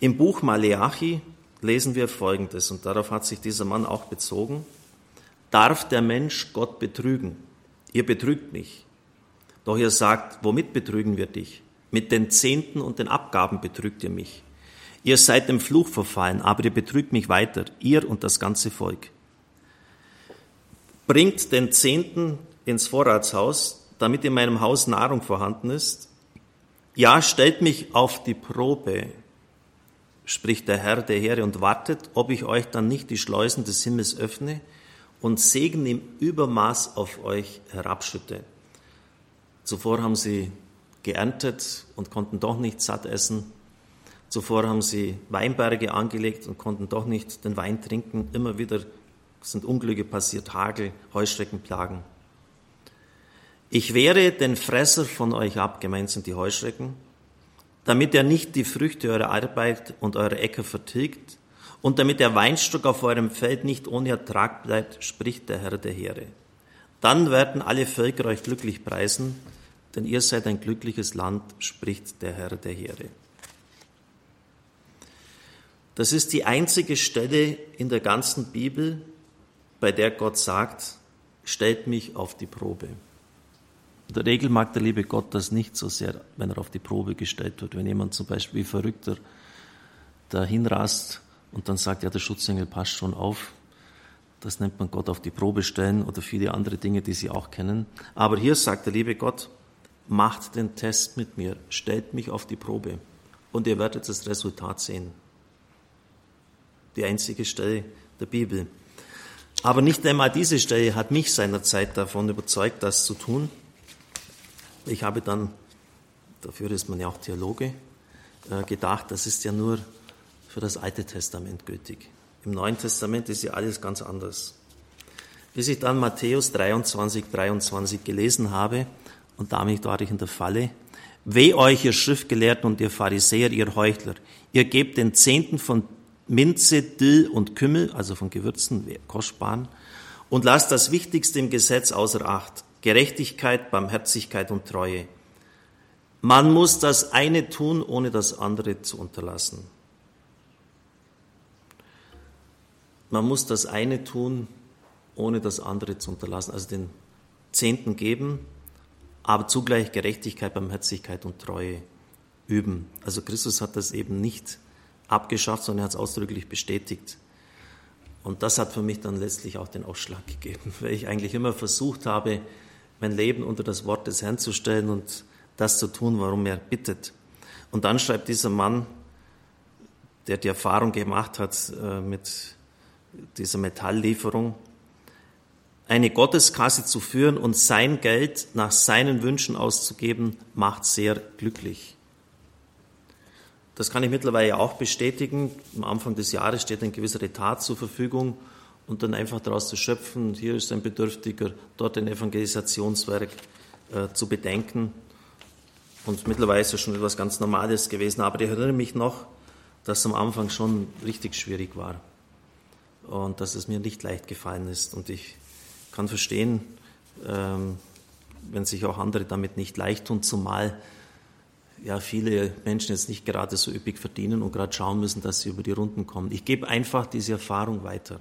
Im 0.00 0.16
Buch 0.16 0.42
Maleachi 0.42 1.20
lesen 1.60 1.94
wir 1.94 2.08
Folgendes, 2.08 2.72
und 2.72 2.84
darauf 2.84 3.12
hat 3.12 3.24
sich 3.24 3.40
dieser 3.40 3.64
Mann 3.64 3.86
auch 3.86 4.06
bezogen. 4.06 4.66
Darf 5.52 5.86
der 5.86 6.02
Mensch 6.02 6.52
Gott 6.52 6.80
betrügen? 6.80 7.36
Ihr 7.92 8.04
betrügt 8.04 8.52
mich. 8.52 8.84
Doch 9.64 9.78
ihr 9.78 9.90
sagt, 9.90 10.40
womit 10.42 10.72
betrügen 10.72 11.16
wir 11.16 11.26
dich? 11.26 11.62
Mit 11.92 12.10
den 12.10 12.30
Zehnten 12.30 12.80
und 12.80 12.98
den 12.98 13.06
Abgaben 13.06 13.60
betrügt 13.60 14.02
ihr 14.02 14.10
mich. 14.10 14.42
Ihr 15.04 15.16
seid 15.16 15.48
dem 15.48 15.60
Fluch 15.60 15.86
verfallen, 15.86 16.42
aber 16.42 16.64
ihr 16.64 16.74
betrügt 16.74 17.12
mich 17.12 17.28
weiter, 17.28 17.66
ihr 17.78 18.10
und 18.10 18.24
das 18.24 18.40
ganze 18.40 18.72
Volk. 18.72 19.10
Bringt 21.06 21.52
den 21.52 21.70
Zehnten 21.70 22.40
ins 22.64 22.88
Vorratshaus, 22.88 23.81
damit 23.98 24.24
in 24.24 24.34
meinem 24.34 24.60
Haus 24.60 24.86
Nahrung 24.86 25.22
vorhanden 25.22 25.70
ist. 25.70 26.08
Ja, 26.94 27.22
stellt 27.22 27.62
mich 27.62 27.94
auf 27.94 28.22
die 28.22 28.34
Probe, 28.34 29.06
spricht 30.24 30.68
der 30.68 30.78
Herr 30.78 31.02
der 31.02 31.18
Heere, 31.18 31.44
und 31.44 31.60
wartet, 31.60 32.10
ob 32.14 32.30
ich 32.30 32.44
euch 32.44 32.66
dann 32.66 32.88
nicht 32.88 33.10
die 33.10 33.16
Schleusen 33.16 33.64
des 33.64 33.82
Himmels 33.82 34.18
öffne 34.18 34.60
und 35.20 35.40
Segen 35.40 35.86
im 35.86 36.02
Übermaß 36.18 36.96
auf 36.96 37.24
euch 37.24 37.60
herabschütte. 37.70 38.44
Zuvor 39.64 40.02
haben 40.02 40.16
sie 40.16 40.50
geerntet 41.02 41.86
und 41.96 42.10
konnten 42.10 42.40
doch 42.40 42.58
nicht 42.58 42.80
satt 42.80 43.06
essen. 43.06 43.52
Zuvor 44.28 44.66
haben 44.66 44.82
sie 44.82 45.16
Weinberge 45.28 45.92
angelegt 45.92 46.46
und 46.46 46.58
konnten 46.58 46.88
doch 46.88 47.06
nicht 47.06 47.44
den 47.44 47.56
Wein 47.56 47.80
trinken. 47.80 48.28
Immer 48.32 48.58
wieder 48.58 48.80
sind 49.40 49.64
Unglücke 49.64 50.04
passiert, 50.04 50.54
Hagel, 50.54 50.92
Heuschreckenplagen. 51.14 51.98
Ich 53.74 53.94
wehre 53.94 54.32
den 54.32 54.56
Fresser 54.56 55.06
von 55.06 55.32
euch 55.32 55.56
ab, 55.56 55.80
gemeint 55.80 56.10
sind 56.10 56.26
die 56.26 56.34
Heuschrecken, 56.34 56.92
damit 57.86 58.14
er 58.14 58.22
nicht 58.22 58.54
die 58.54 58.64
Früchte 58.64 59.08
eurer 59.08 59.30
Arbeit 59.30 59.94
und 59.98 60.14
eurer 60.14 60.38
Äcker 60.38 60.62
vertilgt 60.62 61.38
und 61.80 61.98
damit 61.98 62.20
der 62.20 62.34
Weinstock 62.34 62.84
auf 62.84 63.02
eurem 63.02 63.30
Feld 63.30 63.64
nicht 63.64 63.88
ohne 63.88 64.10
Ertrag 64.10 64.62
bleibt, 64.62 65.02
spricht 65.02 65.48
der 65.48 65.58
Herr 65.58 65.78
der 65.78 65.94
Heere. 65.94 66.26
Dann 67.00 67.30
werden 67.30 67.62
alle 67.62 67.86
Völker 67.86 68.26
euch 68.26 68.42
glücklich 68.42 68.84
preisen, 68.84 69.40
denn 69.94 70.04
ihr 70.04 70.20
seid 70.20 70.46
ein 70.46 70.60
glückliches 70.60 71.14
Land, 71.14 71.42
spricht 71.58 72.20
der 72.20 72.34
Herr 72.34 72.50
der 72.50 72.74
Heere. 72.74 73.06
Das 75.94 76.12
ist 76.12 76.34
die 76.34 76.44
einzige 76.44 76.98
Stelle 76.98 77.56
in 77.78 77.88
der 77.88 78.00
ganzen 78.00 78.52
Bibel, 78.52 79.00
bei 79.80 79.92
der 79.92 80.10
Gott 80.10 80.36
sagt, 80.36 80.96
stellt 81.42 81.86
mich 81.86 82.16
auf 82.16 82.36
die 82.36 82.46
Probe. 82.46 82.88
In 84.08 84.14
der 84.14 84.26
Regel 84.26 84.50
mag 84.50 84.72
der 84.72 84.82
liebe 84.82 85.04
Gott 85.04 85.34
das 85.34 85.52
nicht 85.52 85.76
so 85.76 85.88
sehr, 85.88 86.20
wenn 86.36 86.50
er 86.50 86.58
auf 86.58 86.70
die 86.70 86.78
Probe 86.78 87.14
gestellt 87.14 87.62
wird. 87.62 87.76
Wenn 87.76 87.86
jemand 87.86 88.14
zum 88.14 88.26
Beispiel 88.26 88.60
wie 88.60 88.64
Verrückter 88.64 89.16
dahin 90.28 90.66
rast 90.66 91.20
und 91.52 91.68
dann 91.68 91.76
sagt, 91.76 92.02
ja, 92.02 92.10
der 92.10 92.18
Schutzengel 92.18 92.66
passt 92.66 92.92
schon 92.92 93.14
auf, 93.14 93.52
das 94.40 94.58
nennt 94.58 94.78
man 94.78 94.90
Gott 94.90 95.08
auf 95.08 95.20
die 95.20 95.30
Probe 95.30 95.62
stellen 95.62 96.02
oder 96.02 96.20
viele 96.20 96.52
andere 96.52 96.76
Dinge, 96.76 97.00
die 97.00 97.12
Sie 97.14 97.30
auch 97.30 97.50
kennen. 97.50 97.86
Aber 98.14 98.36
hier 98.36 98.56
sagt 98.56 98.86
der 98.86 98.92
liebe 98.92 99.14
Gott, 99.14 99.48
macht 100.08 100.56
den 100.56 100.74
Test 100.74 101.16
mit 101.16 101.38
mir, 101.38 101.56
stellt 101.68 102.12
mich 102.12 102.28
auf 102.28 102.44
die 102.46 102.56
Probe 102.56 102.98
und 103.52 103.66
ihr 103.66 103.78
werdet 103.78 104.08
das 104.08 104.26
Resultat 104.26 104.80
sehen. 104.80 105.12
Die 106.96 107.04
einzige 107.04 107.44
Stelle 107.44 107.84
der 108.18 108.26
Bibel. 108.26 108.66
Aber 109.62 109.80
nicht 109.80 110.04
einmal 110.06 110.30
diese 110.30 110.58
Stelle 110.58 110.94
hat 110.94 111.10
mich 111.12 111.32
seinerzeit 111.32 111.96
davon 111.96 112.28
überzeugt, 112.28 112.82
das 112.82 113.04
zu 113.04 113.14
tun. 113.14 113.48
Ich 114.86 115.02
habe 115.02 115.20
dann, 115.20 115.50
dafür 116.40 116.70
ist 116.70 116.88
man 116.88 116.98
ja 116.98 117.08
auch 117.08 117.18
Theologe, 117.18 117.72
äh, 118.50 118.64
gedacht, 118.64 119.10
das 119.10 119.26
ist 119.26 119.44
ja 119.44 119.52
nur 119.52 119.78
für 120.48 120.60
das 120.60 120.76
Alte 120.76 121.04
Testament 121.04 121.64
gültig. 121.66 122.08
Im 122.44 122.50
Neuen 122.50 122.76
Testament 122.76 123.28
ist 123.28 123.42
ja 123.42 123.52
alles 123.52 123.80
ganz 123.80 124.02
anders. 124.02 124.54
Bis 125.54 125.68
ich 125.68 125.78
dann 125.78 125.98
Matthäus 125.98 126.50
23, 126.52 127.26
23 127.30 128.02
gelesen 128.02 128.50
habe, 128.50 128.86
und 129.36 129.52
damit 129.52 129.84
war 129.84 130.00
ich 130.00 130.10
in 130.10 130.18
der 130.18 130.28
Falle. 130.28 130.70
Weh 131.24 131.54
euch, 131.54 131.84
ihr 131.84 131.92
Schriftgelehrten 131.92 132.70
und 132.70 132.80
ihr 132.80 132.90
Pharisäer, 132.90 133.50
ihr 133.52 133.74
Heuchler. 133.76 134.14
Ihr 134.52 134.64
gebt 134.64 134.98
den 134.98 135.14
Zehnten 135.14 135.58
von 135.58 135.84
Minze, 136.26 136.82
Dill 136.82 137.28
und 137.28 137.54
Kümmel, 137.54 137.92
also 137.92 138.14
von 138.14 138.30
Gewürzen, 138.30 138.86
kostbaren, 139.06 139.68
und 140.30 140.44
lasst 140.44 140.72
das 140.72 140.90
Wichtigste 140.90 141.38
im 141.38 141.50
Gesetz 141.50 141.92
außer 141.92 142.26
Acht. 142.26 142.64
Gerechtigkeit, 142.82 143.70
Barmherzigkeit 143.70 144.50
und 144.50 144.66
Treue. 144.66 145.06
Man 146.20 146.52
muss 146.52 146.78
das 146.78 147.12
eine 147.12 147.48
tun, 147.48 147.82
ohne 147.82 148.10
das 148.10 148.38
andere 148.38 148.82
zu 148.82 148.98
unterlassen. 148.98 149.64
Man 153.10 153.26
muss 153.26 153.46
das 153.46 153.66
eine 153.66 154.04
tun, 154.04 154.48
ohne 155.16 155.40
das 155.40 155.60
andere 155.60 155.98
zu 155.98 156.10
unterlassen. 156.10 156.52
Also 156.52 156.68
den 156.68 156.90
Zehnten 157.52 157.96
geben, 157.96 158.40
aber 159.22 159.46
zugleich 159.46 159.92
Gerechtigkeit, 159.92 160.54
Barmherzigkeit 160.54 161.24
und 161.24 161.38
Treue 161.38 161.82
üben. 162.46 162.88
Also 163.04 163.22
Christus 163.22 163.60
hat 163.60 163.76
das 163.76 163.92
eben 163.92 164.20
nicht 164.20 164.58
abgeschafft, 165.08 165.64
sondern 165.64 165.82
er 165.82 165.84
hat 165.84 165.90
es 165.90 165.96
ausdrücklich 165.96 166.48
bestätigt. 166.48 167.18
Und 168.24 168.42
das 168.42 168.58
hat 168.58 168.72
für 168.72 168.82
mich 168.82 169.00
dann 169.00 169.18
letztlich 169.18 169.58
auch 169.58 169.68
den 169.68 169.84
Ausschlag 169.84 170.26
gegeben, 170.26 170.72
weil 170.80 170.92
ich 170.92 171.06
eigentlich 171.06 171.34
immer 171.34 171.52
versucht 171.52 172.06
habe, 172.06 172.40
mein 173.02 173.12
Leben 173.12 173.42
unter 173.42 173.64
das 173.64 173.84
Wort 173.84 174.06
des 174.06 174.22
Herrn 174.22 174.38
zu 174.38 174.52
stellen 174.52 174.88
und 174.88 175.24
das 175.56 175.78
zu 175.78 175.88
tun, 175.88 176.18
warum 176.20 176.46
er 176.46 176.56
bittet. 176.56 177.12
Und 177.70 177.84
dann 177.84 177.98
schreibt 177.98 178.28
dieser 178.28 178.48
Mann, 178.48 178.86
der 180.28 180.38
die 180.38 180.48
Erfahrung 180.48 180.92
gemacht 180.92 181.38
hat 181.38 181.72
äh, 181.82 182.00
mit 182.00 182.54
dieser 183.36 183.58
Metalllieferung, 183.58 184.54
eine 185.88 186.10
Gotteskasse 186.10 186.84
zu 186.84 187.00
führen 187.00 187.36
und 187.36 187.56
sein 187.56 188.00
Geld 188.00 188.48
nach 188.54 188.70
seinen 188.70 189.22
Wünschen 189.22 189.56
auszugeben, 189.56 190.38
macht 190.54 190.84
sehr 190.84 191.16
glücklich. 191.36 191.96
Das 193.74 193.90
kann 193.90 194.02
ich 194.02 194.10
mittlerweile 194.10 194.56
auch 194.58 194.74
bestätigen. 194.74 195.50
Am 195.76 195.84
Anfang 195.84 196.14
des 196.14 196.30
Jahres 196.30 196.62
steht 196.62 196.82
ein 196.82 196.92
gewisser 196.92 197.22
Etat 197.22 197.56
zur 197.56 197.76
Verfügung 197.76 198.38
und 198.86 199.02
dann 199.02 199.14
einfach 199.14 199.40
daraus 199.40 199.68
zu 199.68 199.76
schöpfen, 199.76 200.34
hier 200.34 200.54
ist 200.54 200.72
ein 200.72 200.82
Bedürftiger, 200.82 201.52
dort 201.76 201.96
ein 201.98 202.08
Evangelisationswerk 202.08 203.30
äh, 203.92 204.08
zu 204.12 204.28
bedenken. 204.28 204.92
Und 206.04 206.26
mittlerweile 206.26 206.60
ist 206.60 206.74
es 206.74 206.80
schon 206.80 206.94
etwas 206.94 207.16
ganz 207.16 207.38
Normales 207.40 207.88
gewesen. 207.88 208.22
Aber 208.22 208.40
ich 208.40 208.48
erinnere 208.48 208.72
mich 208.72 208.94
noch, 208.94 209.26
dass 209.84 210.00
es 210.00 210.06
am 210.06 210.14
Anfang 210.14 210.50
schon 210.50 210.88
richtig 211.04 211.34
schwierig 211.34 211.76
war 211.76 212.00
und 213.06 213.40
dass 213.40 213.54
es 213.54 213.68
mir 213.68 213.80
nicht 213.80 214.02
leicht 214.02 214.26
gefallen 214.26 214.68
ist. 214.68 214.94
Und 214.94 215.10
ich 215.10 215.36
kann 215.92 216.08
verstehen, 216.08 216.60
ähm, 217.26 217.78
wenn 218.50 218.64
sich 218.64 218.84
auch 218.84 218.98
andere 218.98 219.24
damit 219.24 219.56
nicht 219.56 219.76
leicht 219.76 220.06
tun, 220.06 220.22
zumal 220.22 220.76
ja 221.84 222.00
viele 222.00 222.52
Menschen 222.64 222.92
jetzt 222.92 223.08
nicht 223.08 223.24
gerade 223.24 223.56
so 223.56 223.70
üppig 223.70 223.98
verdienen 223.98 224.42
und 224.42 224.52
gerade 224.52 224.72
schauen 224.72 225.00
müssen, 225.00 225.20
dass 225.20 225.40
sie 225.40 225.48
über 225.48 225.62
die 225.62 225.72
Runden 225.72 226.06
kommen. 226.06 226.30
Ich 226.32 226.44
gebe 226.44 226.66
einfach 226.68 227.06
diese 227.06 227.32
Erfahrung 227.32 227.82
weiter. 227.84 228.20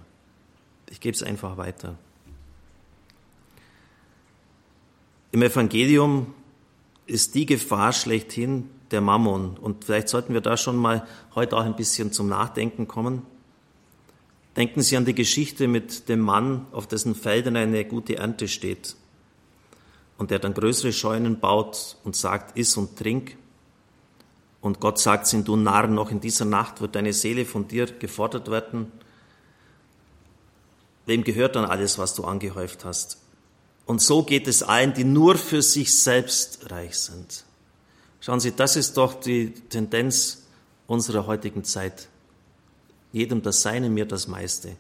Ich 0.91 0.99
gebe 0.99 1.15
es 1.15 1.23
einfach 1.23 1.57
weiter. 1.57 1.97
Im 5.31 5.41
Evangelium 5.41 6.33
ist 7.07 7.33
die 7.33 7.45
Gefahr 7.45 7.93
schlechthin 7.93 8.69
der 8.91 8.99
Mammon. 8.99 9.57
Und 9.57 9.85
vielleicht 9.85 10.09
sollten 10.09 10.33
wir 10.33 10.41
da 10.41 10.57
schon 10.57 10.75
mal 10.75 11.07
heute 11.33 11.55
auch 11.55 11.63
ein 11.63 11.77
bisschen 11.77 12.11
zum 12.11 12.27
Nachdenken 12.27 12.87
kommen. 12.87 13.23
Denken 14.57 14.81
Sie 14.81 14.97
an 14.97 15.05
die 15.05 15.15
Geschichte 15.15 15.69
mit 15.69 16.09
dem 16.09 16.19
Mann, 16.19 16.67
auf 16.73 16.87
dessen 16.87 17.15
Feldern 17.15 17.55
eine 17.55 17.85
gute 17.85 18.17
Ernte 18.17 18.49
steht 18.49 18.97
und 20.17 20.29
der 20.29 20.39
dann 20.39 20.53
größere 20.53 20.91
Scheunen 20.91 21.39
baut 21.39 21.95
und 22.03 22.17
sagt, 22.17 22.57
iss 22.57 22.75
und 22.75 22.97
trink. 22.97 23.37
Und 24.59 24.81
Gott 24.81 24.99
sagt 24.99 25.25
sind 25.27 25.47
du 25.47 25.55
Narr, 25.55 25.87
noch 25.87 26.11
in 26.11 26.19
dieser 26.19 26.45
Nacht 26.45 26.81
wird 26.81 26.95
deine 26.95 27.13
Seele 27.13 27.45
von 27.45 27.69
dir 27.69 27.85
gefordert 27.85 28.51
werden. 28.51 28.91
Wem 31.05 31.23
gehört 31.23 31.55
dann 31.55 31.65
alles, 31.65 31.97
was 31.97 32.13
du 32.13 32.23
angehäuft 32.23 32.85
hast? 32.85 33.17
Und 33.85 34.01
so 34.01 34.23
geht 34.23 34.47
es 34.47 34.63
allen, 34.63 34.93
die 34.93 35.03
nur 35.03 35.35
für 35.35 35.61
sich 35.61 35.93
selbst 35.93 36.71
reich 36.71 36.97
sind. 36.97 37.43
Schauen 38.19 38.39
Sie, 38.39 38.51
das 38.51 38.75
ist 38.75 38.97
doch 38.97 39.15
die 39.15 39.51
Tendenz 39.51 40.43
unserer 40.87 41.25
heutigen 41.25 41.63
Zeit. 41.63 42.07
Jedem 43.11 43.41
das 43.41 43.61
Seine, 43.61 43.89
mir 43.89 44.05
das 44.05 44.27
meiste. 44.27 44.77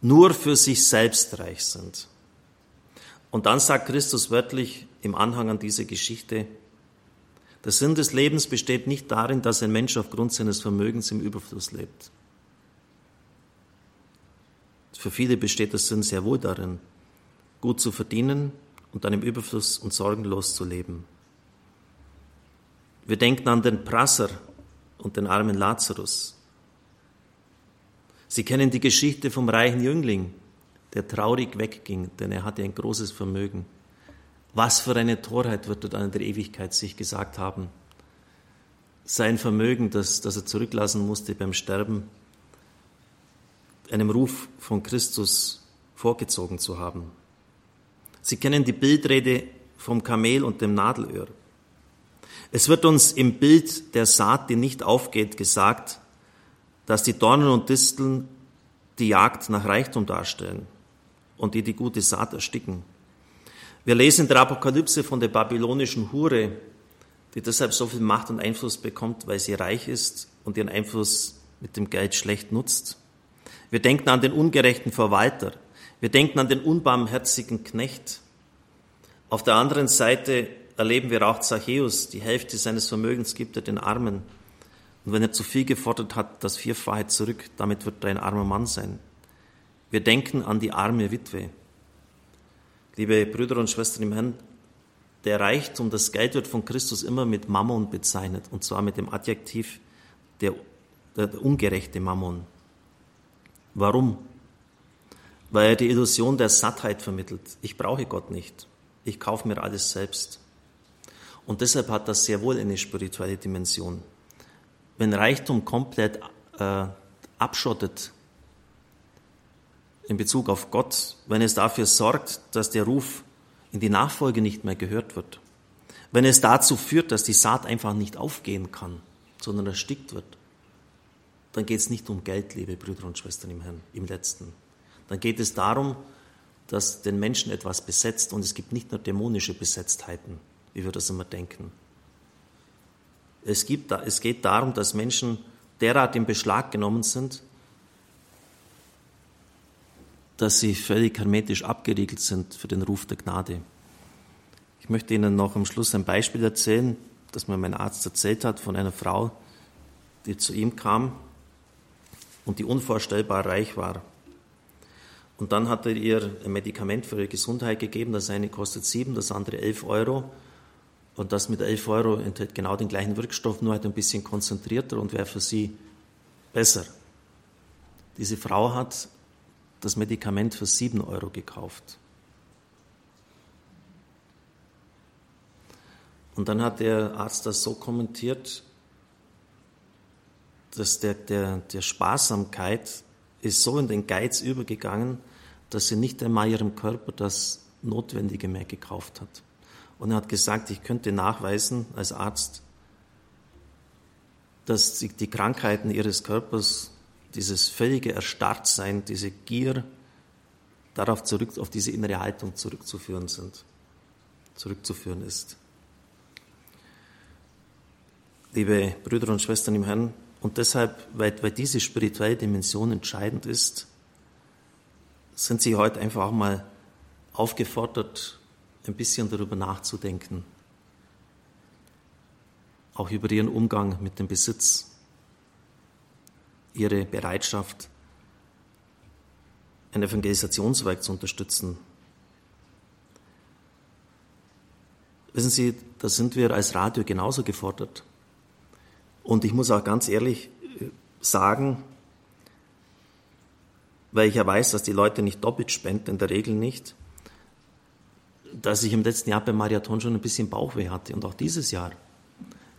Nur 0.00 0.32
für 0.32 0.56
sich 0.56 0.86
selbst 0.86 1.38
reich 1.38 1.64
sind. 1.64 2.08
Und 3.30 3.46
dann 3.46 3.60
sagt 3.60 3.88
Christus 3.88 4.30
wörtlich 4.30 4.86
im 5.02 5.14
Anhang 5.14 5.50
an 5.50 5.58
diese 5.58 5.84
Geschichte, 5.84 6.46
der 7.64 7.72
Sinn 7.72 7.96
des 7.96 8.12
Lebens 8.12 8.46
besteht 8.46 8.86
nicht 8.86 9.10
darin, 9.10 9.42
dass 9.42 9.60
ein 9.60 9.72
Mensch 9.72 9.96
aufgrund 9.96 10.32
seines 10.32 10.60
Vermögens 10.60 11.10
im 11.10 11.20
Überfluss 11.20 11.72
lebt. 11.72 12.12
Für 15.06 15.12
viele 15.12 15.36
besteht 15.36 15.72
der 15.72 15.78
Sinn 15.78 16.02
sehr 16.02 16.24
wohl 16.24 16.36
darin, 16.36 16.80
gut 17.60 17.80
zu 17.80 17.92
verdienen 17.92 18.50
und 18.92 19.04
dann 19.04 19.12
im 19.12 19.22
Überfluss 19.22 19.78
und 19.78 19.92
sorgenlos 19.92 20.56
zu 20.56 20.64
leben. 20.64 21.04
Wir 23.06 23.16
denken 23.16 23.46
an 23.46 23.62
den 23.62 23.84
Prasser 23.84 24.28
und 24.98 25.16
den 25.16 25.28
armen 25.28 25.56
Lazarus. 25.56 26.36
Sie 28.26 28.44
kennen 28.44 28.68
die 28.68 28.80
Geschichte 28.80 29.30
vom 29.30 29.48
reichen 29.48 29.80
Jüngling, 29.80 30.34
der 30.92 31.06
traurig 31.06 31.56
wegging, 31.56 32.10
denn 32.18 32.32
er 32.32 32.42
hatte 32.42 32.64
ein 32.64 32.74
großes 32.74 33.12
Vermögen. 33.12 33.64
Was 34.54 34.80
für 34.80 34.96
eine 34.96 35.22
Torheit 35.22 35.68
wird 35.68 35.94
dann 35.94 36.06
in 36.06 36.10
der 36.10 36.22
Ewigkeit 36.22 36.74
sich 36.74 36.96
gesagt 36.96 37.38
haben. 37.38 37.68
Sein 39.04 39.38
Vermögen, 39.38 39.90
das, 39.90 40.20
das 40.20 40.34
er 40.34 40.46
zurücklassen 40.46 41.06
musste 41.06 41.36
beim 41.36 41.52
Sterben, 41.52 42.08
einem 43.92 44.10
Ruf 44.10 44.48
von 44.58 44.82
Christus 44.82 45.66
vorgezogen 45.94 46.58
zu 46.58 46.78
haben. 46.78 47.10
Sie 48.22 48.36
kennen 48.36 48.64
die 48.64 48.72
Bildrede 48.72 49.44
vom 49.76 50.02
Kamel 50.02 50.44
und 50.44 50.60
dem 50.60 50.74
Nadelöhr. 50.74 51.28
Es 52.50 52.68
wird 52.68 52.84
uns 52.84 53.12
im 53.12 53.34
Bild 53.34 53.94
der 53.94 54.06
Saat, 54.06 54.50
die 54.50 54.56
nicht 54.56 54.82
aufgeht, 54.82 55.36
gesagt, 55.36 56.00
dass 56.86 57.02
die 57.02 57.18
Dornen 57.18 57.48
und 57.48 57.68
Disteln 57.68 58.28
die 58.98 59.08
Jagd 59.08 59.50
nach 59.50 59.64
Reichtum 59.64 60.06
darstellen 60.06 60.66
und 61.36 61.54
die 61.54 61.62
die 61.62 61.74
gute 61.74 62.00
Saat 62.00 62.32
ersticken. 62.32 62.82
Wir 63.84 63.94
lesen 63.94 64.22
in 64.22 64.28
der 64.28 64.40
Apokalypse 64.40 65.04
von 65.04 65.20
der 65.20 65.28
babylonischen 65.28 66.10
Hure, 66.12 66.52
die 67.34 67.42
deshalb 67.42 67.74
so 67.74 67.86
viel 67.86 68.00
Macht 68.00 68.30
und 68.30 68.40
Einfluss 68.40 68.78
bekommt, 68.78 69.26
weil 69.26 69.38
sie 69.38 69.54
reich 69.54 69.88
ist 69.88 70.28
und 70.44 70.56
ihren 70.56 70.68
Einfluss 70.68 71.38
mit 71.60 71.76
dem 71.76 71.90
Geld 71.90 72.14
schlecht 72.14 72.50
nutzt. 72.50 72.98
Wir 73.70 73.80
denken 73.80 74.08
an 74.08 74.20
den 74.20 74.32
ungerechten 74.32 74.92
Verwalter. 74.92 75.52
Wir 76.00 76.08
denken 76.08 76.38
an 76.38 76.48
den 76.48 76.60
unbarmherzigen 76.60 77.64
Knecht. 77.64 78.20
Auf 79.28 79.42
der 79.42 79.54
anderen 79.54 79.88
Seite 79.88 80.48
erleben 80.76 81.10
wir 81.10 81.26
auch 81.26 81.40
Zachäus, 81.40 82.08
die 82.08 82.20
Hälfte 82.20 82.58
seines 82.58 82.88
Vermögens 82.88 83.34
gibt 83.34 83.56
er 83.56 83.62
den 83.62 83.78
Armen. 83.78 84.22
Und 85.04 85.12
wenn 85.12 85.22
er 85.22 85.32
zu 85.32 85.42
viel 85.42 85.64
gefordert 85.64 86.16
hat, 86.16 86.44
das 86.44 86.56
Vierfache 86.56 87.06
zurück, 87.06 87.44
damit 87.56 87.86
wird 87.86 88.04
er 88.04 88.10
ein 88.10 88.18
armer 88.18 88.44
Mann 88.44 88.66
sein. 88.66 88.98
Wir 89.90 90.00
denken 90.00 90.42
an 90.42 90.60
die 90.60 90.72
arme 90.72 91.10
Witwe. 91.10 91.50
Liebe 92.96 93.26
Brüder 93.26 93.56
und 93.58 93.70
Schwestern 93.70 94.04
im 94.04 94.12
Herrn, 94.12 94.34
der 95.24 95.40
Reichtum, 95.40 95.90
das 95.90 96.12
Geld 96.12 96.34
wird 96.34 96.46
von 96.46 96.64
Christus 96.64 97.02
immer 97.02 97.24
mit 97.24 97.48
Mammon 97.48 97.90
bezeichnet, 97.90 98.44
und 98.50 98.64
zwar 98.64 98.82
mit 98.82 98.96
dem 98.96 99.12
Adjektiv 99.12 99.80
der, 100.40 100.54
der, 101.16 101.26
der 101.26 101.42
ungerechte 101.42 102.00
Mammon. 102.00 102.46
Warum? 103.78 104.16
Weil 105.50 105.68
er 105.68 105.76
die 105.76 105.90
Illusion 105.90 106.38
der 106.38 106.48
Sattheit 106.48 107.02
vermittelt. 107.02 107.58
Ich 107.60 107.76
brauche 107.76 108.06
Gott 108.06 108.30
nicht. 108.30 108.66
Ich 109.04 109.20
kaufe 109.20 109.46
mir 109.46 109.62
alles 109.62 109.90
selbst. 109.90 110.40
Und 111.44 111.60
deshalb 111.60 111.90
hat 111.90 112.08
das 112.08 112.24
sehr 112.24 112.40
wohl 112.40 112.58
eine 112.58 112.78
spirituelle 112.78 113.36
Dimension. 113.36 114.02
Wenn 114.96 115.12
Reichtum 115.12 115.66
komplett 115.66 116.20
äh, 116.58 116.86
abschottet 117.38 118.12
in 120.08 120.16
Bezug 120.16 120.48
auf 120.48 120.70
Gott, 120.70 121.16
wenn 121.26 121.42
es 121.42 121.52
dafür 121.52 121.84
sorgt, 121.84 122.40
dass 122.52 122.70
der 122.70 122.84
Ruf 122.84 123.24
in 123.72 123.80
die 123.80 123.90
Nachfolge 123.90 124.40
nicht 124.40 124.64
mehr 124.64 124.74
gehört 124.74 125.16
wird, 125.16 125.38
wenn 126.12 126.24
es 126.24 126.40
dazu 126.40 126.76
führt, 126.76 127.12
dass 127.12 127.24
die 127.24 127.34
Saat 127.34 127.66
einfach 127.66 127.92
nicht 127.92 128.16
aufgehen 128.16 128.72
kann, 128.72 129.02
sondern 129.42 129.66
erstickt 129.66 130.14
wird, 130.14 130.35
dann 131.56 131.64
geht 131.64 131.80
es 131.80 131.88
nicht 131.88 132.10
um 132.10 132.22
Geld, 132.22 132.54
liebe 132.54 132.76
Brüder 132.76 133.06
und 133.06 133.16
Schwestern 133.16 133.50
im 133.50 133.62
Herrn, 133.62 133.80
im 133.94 134.04
letzten. 134.04 134.52
Dann 135.08 135.18
geht 135.18 135.40
es 135.40 135.54
darum, 135.54 135.96
dass 136.66 137.00
den 137.00 137.18
Menschen 137.18 137.50
etwas 137.50 137.80
besetzt 137.80 138.34
und 138.34 138.44
es 138.44 138.52
gibt 138.52 138.72
nicht 138.72 138.92
nur 138.92 139.00
dämonische 139.00 139.54
Besetztheiten, 139.54 140.38
wie 140.74 140.84
wir 140.84 140.92
das 140.92 141.08
immer 141.08 141.24
denken. 141.24 141.72
Es, 143.42 143.64
gibt, 143.64 143.90
es 143.90 144.20
geht 144.20 144.44
darum, 144.44 144.74
dass 144.74 144.92
Menschen 144.92 145.38
derart 145.80 146.14
in 146.14 146.26
Beschlag 146.26 146.72
genommen 146.72 147.02
sind, 147.02 147.42
dass 150.36 150.60
sie 150.60 150.74
völlig 150.74 151.18
hermetisch 151.18 151.64
abgeriegelt 151.64 152.20
sind 152.20 152.52
für 152.52 152.68
den 152.68 152.82
Ruf 152.82 153.06
der 153.06 153.16
Gnade. 153.16 153.62
Ich 154.80 154.90
möchte 154.90 155.14
Ihnen 155.14 155.36
noch 155.36 155.56
am 155.56 155.64
Schluss 155.64 155.94
ein 155.94 156.04
Beispiel 156.04 156.44
erzählen, 156.44 156.98
das 157.32 157.48
mir 157.48 157.56
mein 157.56 157.72
Arzt 157.72 158.04
erzählt 158.04 158.44
hat 158.44 158.60
von 158.60 158.76
einer 158.76 158.92
Frau, 158.92 159.30
die 160.26 160.36
zu 160.36 160.52
ihm 160.52 160.76
kam 160.76 161.12
und 162.46 162.58
die 162.58 162.64
unvorstellbar 162.64 163.44
reich 163.44 163.76
war. 163.76 164.00
Und 165.36 165.52
dann 165.52 165.68
hat 165.68 165.84
er 165.84 165.92
ihr 165.92 166.34
ein 166.44 166.52
Medikament 166.52 167.04
für 167.04 167.16
ihre 167.16 167.28
Gesundheit 167.28 167.78
gegeben. 167.78 168.12
Das 168.12 168.30
eine 168.30 168.48
kostet 168.48 168.86
sieben, 168.86 169.14
das 169.14 169.30
andere 169.30 169.60
elf 169.60 169.84
Euro. 169.84 170.30
Und 171.16 171.32
das 171.32 171.48
mit 171.48 171.60
11 171.60 171.88
Euro 171.88 172.16
enthält 172.16 172.54
genau 172.54 172.76
den 172.76 172.88
gleichen 172.88 173.16
Wirkstoff, 173.16 173.62
nur 173.62 173.72
halt 173.72 173.86
ein 173.86 173.92
bisschen 173.92 174.22
konzentrierter 174.22 174.98
und 174.98 175.14
wäre 175.14 175.24
für 175.24 175.40
sie 175.40 175.76
besser. 176.52 176.84
Diese 178.18 178.36
Frau 178.36 178.74
hat 178.74 179.08
das 179.80 179.96
Medikament 179.96 180.54
für 180.54 180.66
7 180.66 181.00
Euro 181.00 181.30
gekauft. 181.30 181.98
Und 186.34 186.48
dann 186.48 186.60
hat 186.60 186.80
der 186.80 187.14
Arzt 187.14 187.46
das 187.46 187.62
so 187.62 187.74
kommentiert, 187.74 188.62
dass 190.76 191.00
der, 191.00 191.14
der, 191.14 191.58
der 191.58 191.82
Sparsamkeit 191.82 193.02
ist 193.40 193.62
so 193.62 193.78
in 193.78 193.88
den 193.88 194.06
Geiz 194.06 194.40
übergegangen, 194.40 195.18
dass 195.70 195.88
sie 195.88 195.96
nicht 195.96 196.22
einmal 196.22 196.48
ihrem 196.48 196.76
Körper 196.76 197.12
das 197.12 197.64
Notwendige 197.82 198.48
mehr 198.48 198.64
gekauft 198.64 199.20
hat. 199.20 199.42
Und 199.98 200.10
er 200.10 200.18
hat 200.18 200.28
gesagt, 200.28 200.70
ich 200.70 200.82
könnte 200.82 201.12
nachweisen 201.12 201.86
als 201.94 202.12
Arzt, 202.12 202.62
dass 204.66 204.98
die, 204.98 205.30
Krankheiten 205.30 205.90
ihres 205.90 206.24
Körpers, 206.24 206.90
dieses 207.34 207.68
völlige 207.68 208.12
Erstarrtsein, 208.12 209.04
diese 209.04 209.30
Gier, 209.30 209.84
darauf 210.94 211.22
zurück, 211.24 211.58
auf 211.58 211.70
diese 211.70 211.90
innere 211.90 212.18
Haltung 212.18 212.56
zurückzuführen 212.56 213.28
sind, 213.28 213.64
zurückzuführen 214.54 215.22
ist. 215.22 215.56
Liebe 218.52 218.94
Brüder 219.04 219.32
und 219.32 219.42
Schwestern 219.42 219.74
im 219.74 219.84
Herrn, 219.84 220.14
und 220.46 220.58
deshalb, 220.58 221.08
weil, 221.12 221.42
weil 221.42 221.50
diese 221.50 221.80
spirituelle 221.80 222.36
Dimension 222.36 222.92
entscheidend 222.92 223.46
ist, 223.46 223.88
sind 225.34 225.60
Sie 225.60 225.74
heute 225.74 225.98
einfach 225.98 226.26
auch 226.26 226.30
mal 226.30 226.64
aufgefordert, 227.32 228.38
ein 228.86 228.94
bisschen 228.94 229.28
darüber 229.28 229.56
nachzudenken, 229.56 230.44
auch 232.94 233.10
über 233.10 233.28
ihren 233.32 233.48
Umgang 233.48 234.00
mit 234.00 234.20
dem 234.20 234.28
Besitz, 234.28 234.92
ihre 236.74 237.04
Bereitschaft, 237.04 237.88
ein 239.94 240.04
Evangelisationswerk 240.04 241.02
zu 241.02 241.10
unterstützen. 241.10 241.76
Wissen 245.32 245.50
Sie, 245.50 245.74
da 245.98 246.08
sind 246.08 246.36
wir 246.36 246.52
als 246.52 246.76
Radio 246.76 247.02
genauso 247.02 247.42
gefordert. 247.42 248.04
Und 249.26 249.44
ich 249.44 249.52
muss 249.52 249.72
auch 249.72 249.82
ganz 249.82 250.08
ehrlich 250.08 250.48
äh, 250.80 250.84
sagen, 251.20 251.82
weil 254.12 254.28
ich 254.28 254.36
ja 254.36 254.46
weiß, 254.46 254.70
dass 254.70 254.84
die 254.84 254.92
Leute 254.92 255.20
nicht 255.20 255.42
doppelt 255.42 255.72
spenden, 255.72 256.10
in 256.10 256.18
der 256.18 256.30
Regel 256.30 256.54
nicht, 256.54 256.94
dass 258.62 258.84
ich 258.84 258.92
im 258.92 259.02
letzten 259.02 259.30
Jahr 259.30 259.44
beim 259.44 259.56
Marathon 259.56 260.00
schon 260.00 260.14
ein 260.14 260.20
bisschen 260.20 260.48
Bauchweh 260.48 260.88
hatte 260.88 261.12
und 261.12 261.24
auch 261.24 261.34
dieses 261.34 261.72
Jahr. 261.72 261.90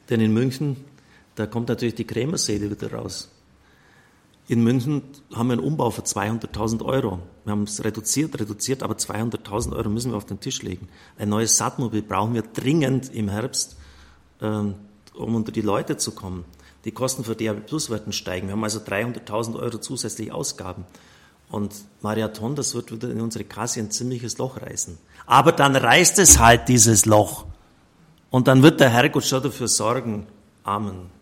Denn 0.10 0.22
in 0.22 0.34
München, 0.34 0.78
da 1.36 1.46
kommt 1.46 1.68
natürlich 1.68 1.96
die 1.96 2.08
Krämerseele 2.08 2.72
wieder 2.72 2.94
raus. 2.94 3.30
In 4.48 4.64
München 4.64 5.04
haben 5.36 5.48
wir 5.48 5.54
einen 5.54 5.62
Umbau 5.62 5.92
für 5.92 6.04
200.000 6.04 6.82
Euro. 6.86 7.20
Wir 7.44 7.52
haben 7.52 7.64
es 7.64 7.84
reduziert, 7.84 8.40
reduziert, 8.40 8.82
aber 8.82 8.94
200.000 8.94 9.76
Euro 9.76 9.90
müssen 9.90 10.12
wir 10.12 10.18
auf 10.18 10.26
den 10.26 10.40
Tisch 10.40 10.62
legen. 10.64 10.88
Ein 11.18 11.28
neues 11.28 11.58
Satmobil 11.58 12.02
brauchen 12.02 12.34
wir 12.34 12.44
dringend 12.44 13.14
im 13.14 13.28
Herbst, 13.28 13.76
ähm, 14.42 14.76
um 15.18 15.36
unter 15.36 15.52
die 15.52 15.62
Leute 15.62 15.98
zu 15.98 16.12
kommen. 16.12 16.46
Die 16.86 16.92
Kosten 16.92 17.24
für 17.24 17.36
DAB 17.36 17.66
Plus 17.66 17.90
werden 17.90 18.14
steigen. 18.14 18.48
Wir 18.48 18.54
haben 18.54 18.64
also 18.64 18.80
300.000 18.80 19.56
Euro 19.60 19.78
zusätzlich 19.80 20.32
Ausgaben. 20.32 20.86
Und 21.50 21.74
Marathon, 22.02 22.56
das 22.56 22.76
wird 22.76 22.92
wieder 22.92 23.10
in 23.10 23.22
unsere 23.22 23.44
Kasse 23.44 23.80
ein 23.80 23.92
ziemliches 23.92 24.38
Loch 24.38 24.62
reißen. 24.62 24.98
Aber 25.26 25.52
dann 25.52 25.76
reißt 25.76 26.20
es 26.20 26.40
halt 26.40 26.68
dieses 26.68 27.06
Loch. 27.06 27.46
Und 28.30 28.48
dann 28.48 28.64
wird 28.64 28.80
der 28.80 28.90
Herrgott 28.90 29.26
schon 29.26 29.44
dafür 29.44 29.68
sorgen. 29.68 30.28
Amen. 30.64 31.17